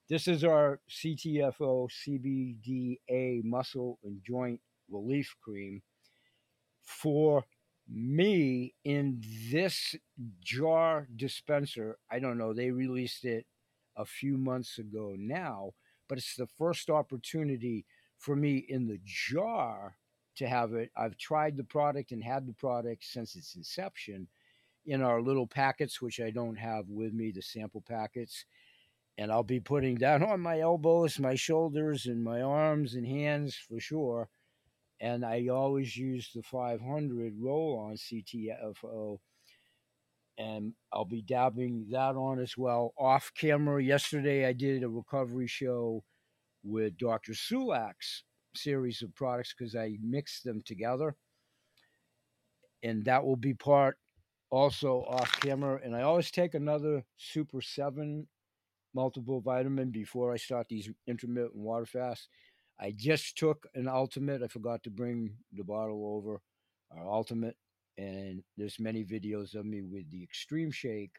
This 0.08 0.28
is 0.28 0.44
our 0.44 0.80
CTFO 0.88 1.90
CBDA 2.06 3.44
muscle 3.44 3.98
and 4.04 4.22
joint 4.24 4.62
relief 4.88 5.36
cream 5.42 5.82
for 6.84 7.44
me 7.90 8.74
in 8.84 9.22
this 9.52 9.96
jar 10.42 11.08
dispenser. 11.16 11.98
I 12.12 12.20
don't 12.20 12.38
know, 12.38 12.54
they 12.54 12.72
released 12.72 13.26
it 13.26 13.46
a 13.96 14.06
few 14.06 14.38
months 14.38 14.78
ago 14.78 15.16
now 15.18 15.72
but 16.08 16.18
it's 16.18 16.36
the 16.36 16.48
first 16.48 16.90
opportunity 16.90 17.86
for 18.18 18.36
me 18.36 18.66
in 18.70 18.88
the 18.88 19.00
jar 19.04 19.98
to 20.36 20.48
have 20.48 20.74
it. 20.74 20.92
I've 20.96 21.18
tried 21.18 21.58
the 21.58 21.64
product 21.64 22.12
and 22.12 22.24
had 22.24 22.48
the 22.48 22.54
product 22.54 23.04
since 23.04 23.36
its 23.36 23.56
inception 23.56 24.28
in 24.86 25.02
our 25.02 25.22
little 25.22 25.48
packets, 25.48 26.02
which 26.02 26.20
I 26.20 26.30
don't 26.32 26.58
have 26.58 26.86
with 26.90 27.14
me, 27.14 27.32
the 27.32 27.42
sample 27.42 27.84
packets. 27.88 28.46
And 29.18 29.32
I'll 29.32 29.44
be 29.44 29.60
putting 29.60 29.96
that 29.96 30.22
on 30.22 30.40
my 30.40 30.60
elbows, 30.60 31.20
my 31.20 31.36
shoulders, 31.36 32.06
and 32.06 32.24
my 32.24 32.42
arms 32.42 32.94
and 32.94 33.06
hands 33.06 33.56
for 33.56 33.80
sure. 33.80 34.30
And 35.00 35.24
I 35.24 35.48
always 35.48 35.96
use 35.96 36.32
the 36.34 36.42
500 36.42 37.34
roll 37.40 37.80
on 37.80 37.96
CTFO. 37.96 39.20
And 40.40 40.74
I'll 40.94 41.06
be 41.06 41.22
dabbing 41.22 41.88
that 41.92 42.16
on 42.16 42.40
as 42.40 42.58
well 42.58 42.94
off 42.98 43.32
camera. 43.36 43.84
Yesterday, 43.84 44.46
I 44.46 44.54
did 44.54 44.84
a 44.84 44.90
recovery 44.90 45.48
show 45.48 46.04
with 46.64 46.98
Dr. 46.98 47.34
Sulak's 47.34 48.24
series 48.56 49.02
of 49.02 49.14
products 49.16 49.54
because 49.58 49.76
I 49.76 49.98
mixed 50.02 50.44
them 50.44 50.62
together. 50.66 51.16
And 52.84 53.04
that 53.06 53.26
will 53.26 53.36
be 53.36 53.54
part 53.54 53.98
also 54.50 55.04
off 55.08 55.32
camera. 55.42 55.80
And 55.84 55.96
I 55.96 56.02
always 56.02 56.32
take 56.32 56.54
another 56.54 57.04
Super 57.18 57.62
7 57.62 58.28
multiple 58.94 59.42
vitamin 59.42 59.92
before 59.92 60.34
I 60.34 60.38
start 60.38 60.68
these 60.70 60.90
intermittent 61.08 61.56
water 61.56 61.86
fasts. 61.86 62.28
I 62.80 62.92
just 62.92 63.38
took 63.38 63.68
an 63.76 63.88
ultimate. 63.88 64.44
I 64.44 64.48
forgot 64.48 64.84
to 64.84 64.90
bring 64.90 65.32
the 65.54 65.64
bottle 65.64 66.16
over, 66.16 66.42
our 66.96 67.12
ultimate. 67.12 67.56
And 67.98 68.44
there's 68.58 68.80
many 68.80 69.04
videos 69.04 69.56
of 69.56 69.66
me 69.66 69.82
with 69.82 70.10
the 70.12 70.24
extreme 70.24 70.72
shake. 70.72 71.16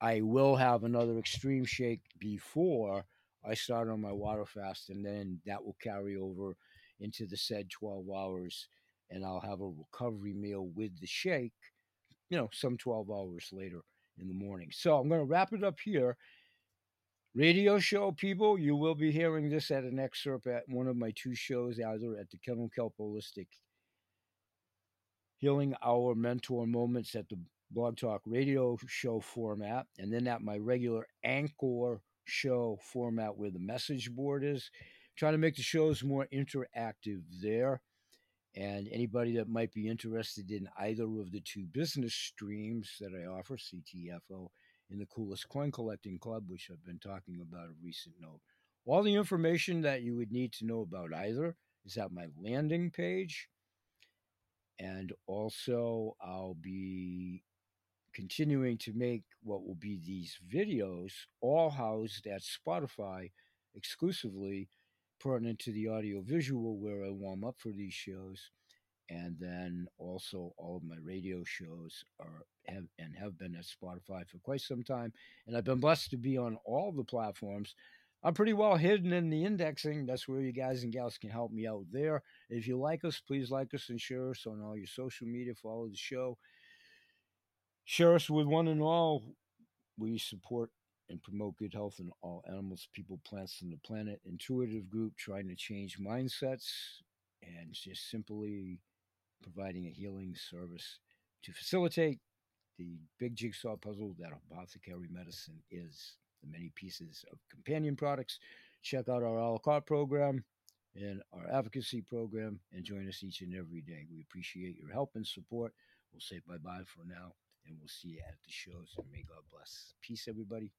I 0.00 0.22
will 0.22 0.56
have 0.56 0.84
another 0.84 1.18
extreme 1.18 1.64
shake 1.64 2.00
before 2.18 3.04
I 3.48 3.54
start 3.54 3.88
on 3.88 4.00
my 4.00 4.12
water 4.12 4.44
fast, 4.44 4.90
and 4.90 5.04
then 5.04 5.40
that 5.46 5.64
will 5.64 5.76
carry 5.82 6.16
over 6.16 6.56
into 7.00 7.26
the 7.26 7.36
said 7.36 7.70
12 7.70 8.04
hours, 8.10 8.68
and 9.10 9.24
I'll 9.24 9.40
have 9.40 9.60
a 9.60 9.68
recovery 9.68 10.34
meal 10.34 10.68
with 10.74 10.98
the 11.00 11.06
shake, 11.06 11.52
you 12.28 12.36
know, 12.36 12.48
some 12.52 12.76
12 12.76 13.10
hours 13.10 13.48
later 13.52 13.80
in 14.18 14.28
the 14.28 14.34
morning. 14.34 14.68
So 14.72 14.98
I'm 14.98 15.08
going 15.08 15.20
to 15.20 15.26
wrap 15.26 15.52
it 15.52 15.64
up 15.64 15.78
here. 15.82 16.16
Radio 17.36 17.78
show 17.78 18.10
people, 18.10 18.58
you 18.58 18.74
will 18.74 18.96
be 18.96 19.12
hearing 19.12 19.48
this 19.48 19.70
at 19.70 19.84
an 19.84 20.00
excerpt 20.00 20.48
at 20.48 20.68
one 20.68 20.88
of 20.88 20.96
my 20.96 21.12
two 21.14 21.32
shows, 21.32 21.78
either 21.78 22.16
at 22.16 22.28
the 22.28 22.38
Kennel 22.38 22.68
Kelp 22.74 22.94
Holistic 22.98 23.46
Healing 25.36 25.76
Hour 25.80 26.16
Mentor 26.16 26.66
Moments 26.66 27.14
at 27.14 27.28
the 27.28 27.38
Blog 27.70 27.96
Talk 27.96 28.22
radio 28.26 28.76
show 28.88 29.20
format, 29.20 29.86
and 29.96 30.12
then 30.12 30.26
at 30.26 30.42
my 30.42 30.58
regular 30.58 31.06
Anchor 31.22 32.02
show 32.24 32.80
format 32.82 33.36
where 33.36 33.52
the 33.52 33.60
message 33.60 34.10
board 34.10 34.42
is. 34.42 34.68
Trying 35.16 35.34
to 35.34 35.38
make 35.38 35.54
the 35.54 35.62
shows 35.62 36.02
more 36.02 36.26
interactive 36.32 37.22
there. 37.40 37.80
And 38.56 38.88
anybody 38.90 39.36
that 39.36 39.48
might 39.48 39.72
be 39.72 39.88
interested 39.88 40.50
in 40.50 40.68
either 40.80 41.04
of 41.04 41.30
the 41.30 41.42
two 41.42 41.66
business 41.66 42.12
streams 42.12 42.96
that 42.98 43.12
I 43.14 43.26
offer, 43.26 43.56
CTFO 43.56 44.48
in 44.90 44.98
the 44.98 45.06
Coolest 45.06 45.48
Coin 45.48 45.70
Collecting 45.70 46.18
Club, 46.18 46.44
which 46.48 46.68
I've 46.70 46.84
been 46.84 46.98
talking 46.98 47.40
about 47.40 47.68
a 47.68 47.82
recent 47.82 48.14
note. 48.20 48.40
All 48.86 49.02
the 49.02 49.14
information 49.14 49.82
that 49.82 50.02
you 50.02 50.16
would 50.16 50.32
need 50.32 50.52
to 50.54 50.66
know 50.66 50.80
about 50.80 51.14
either 51.14 51.56
is 51.84 51.96
at 51.96 52.12
my 52.12 52.26
landing 52.36 52.90
page. 52.90 53.48
And 54.78 55.12
also, 55.26 56.16
I'll 56.20 56.56
be 56.60 57.44
continuing 58.14 58.78
to 58.78 58.92
make 58.94 59.22
what 59.42 59.64
will 59.64 59.76
be 59.76 60.00
these 60.04 60.38
videos, 60.52 61.12
all 61.40 61.70
housed 61.70 62.26
at 62.26 62.42
Spotify 62.42 63.30
exclusively, 63.74 64.68
pertinent 65.20 65.58
to 65.60 65.72
the 65.72 65.86
audio 65.86 66.22
visual 66.22 66.78
where 66.78 67.04
I 67.04 67.10
warm 67.10 67.44
up 67.44 67.56
for 67.58 67.70
these 67.70 67.92
shows. 67.92 68.50
And 69.10 69.36
then 69.40 69.88
also 69.98 70.54
all 70.56 70.76
of 70.76 70.84
my 70.84 70.94
radio 71.02 71.42
shows 71.44 72.04
are 72.20 72.46
have 72.66 72.84
and 72.98 73.12
have 73.16 73.36
been 73.36 73.56
at 73.56 73.64
Spotify 73.64 74.26
for 74.28 74.38
quite 74.38 74.60
some 74.60 74.84
time. 74.84 75.12
And 75.46 75.56
I've 75.56 75.64
been 75.64 75.80
blessed 75.80 76.10
to 76.10 76.16
be 76.16 76.38
on 76.38 76.56
all 76.64 76.92
the 76.92 77.02
platforms. 77.02 77.74
I'm 78.22 78.34
pretty 78.34 78.52
well 78.52 78.76
hidden 78.76 79.12
in 79.12 79.28
the 79.28 79.44
indexing. 79.44 80.06
That's 80.06 80.28
where 80.28 80.40
you 80.40 80.52
guys 80.52 80.84
and 80.84 80.92
gals 80.92 81.18
can 81.18 81.30
help 81.30 81.50
me 81.50 81.66
out 81.66 81.86
there. 81.90 82.22
If 82.50 82.68
you 82.68 82.78
like 82.78 83.04
us, 83.04 83.20
please 83.26 83.50
like 83.50 83.74
us 83.74 83.88
and 83.88 84.00
share 84.00 84.30
us 84.30 84.46
on 84.46 84.62
all 84.62 84.76
your 84.76 84.86
social 84.86 85.26
media. 85.26 85.54
Follow 85.54 85.88
the 85.88 85.96
show. 85.96 86.38
Share 87.84 88.14
us 88.14 88.30
with 88.30 88.46
one 88.46 88.68
and 88.68 88.82
all. 88.82 89.24
We 89.98 90.18
support 90.18 90.70
and 91.08 91.20
promote 91.22 91.56
good 91.56 91.74
health 91.74 91.96
in 91.98 92.10
all 92.22 92.44
animals, 92.46 92.86
people, 92.92 93.18
plants, 93.26 93.62
and 93.62 93.72
the 93.72 93.78
planet. 93.78 94.20
Intuitive 94.24 94.88
group 94.88 95.16
trying 95.16 95.48
to 95.48 95.56
change 95.56 95.98
mindsets 95.98 96.68
and 97.42 97.72
just 97.72 98.08
simply 98.10 98.78
providing 99.42 99.86
a 99.86 99.90
healing 99.90 100.34
service 100.34 100.98
to 101.42 101.52
facilitate 101.52 102.18
the 102.78 102.98
big 103.18 103.34
jigsaw 103.34 103.76
puzzle 103.76 104.14
that 104.18 104.32
apothecary 104.32 105.08
medicine 105.10 105.62
is. 105.70 106.16
The 106.42 106.50
many 106.50 106.72
pieces 106.74 107.24
of 107.30 107.38
companion 107.50 107.96
products. 107.96 108.38
Check 108.82 109.10
out 109.10 109.22
our 109.22 109.36
a 109.36 109.52
la 109.52 109.58
carte 109.58 109.84
program 109.86 110.44
and 110.94 111.22
our 111.34 111.46
advocacy 111.52 112.00
program 112.00 112.60
and 112.72 112.82
join 112.82 113.06
us 113.08 113.22
each 113.22 113.42
and 113.42 113.54
every 113.54 113.82
day. 113.82 114.06
We 114.10 114.22
appreciate 114.22 114.78
your 114.78 114.90
help 114.90 115.10
and 115.14 115.26
support. 115.26 115.74
We'll 116.12 116.20
say 116.20 116.40
bye 116.48 116.56
bye 116.56 116.84
for 116.86 117.04
now 117.06 117.34
and 117.66 117.76
we'll 117.78 117.88
see 117.88 118.08
you 118.08 118.20
at 118.26 118.38
the 118.44 118.50
shows. 118.50 118.94
And 118.96 119.06
may 119.12 119.22
God 119.28 119.44
bless. 119.52 119.92
Peace, 120.00 120.26
everybody. 120.28 120.72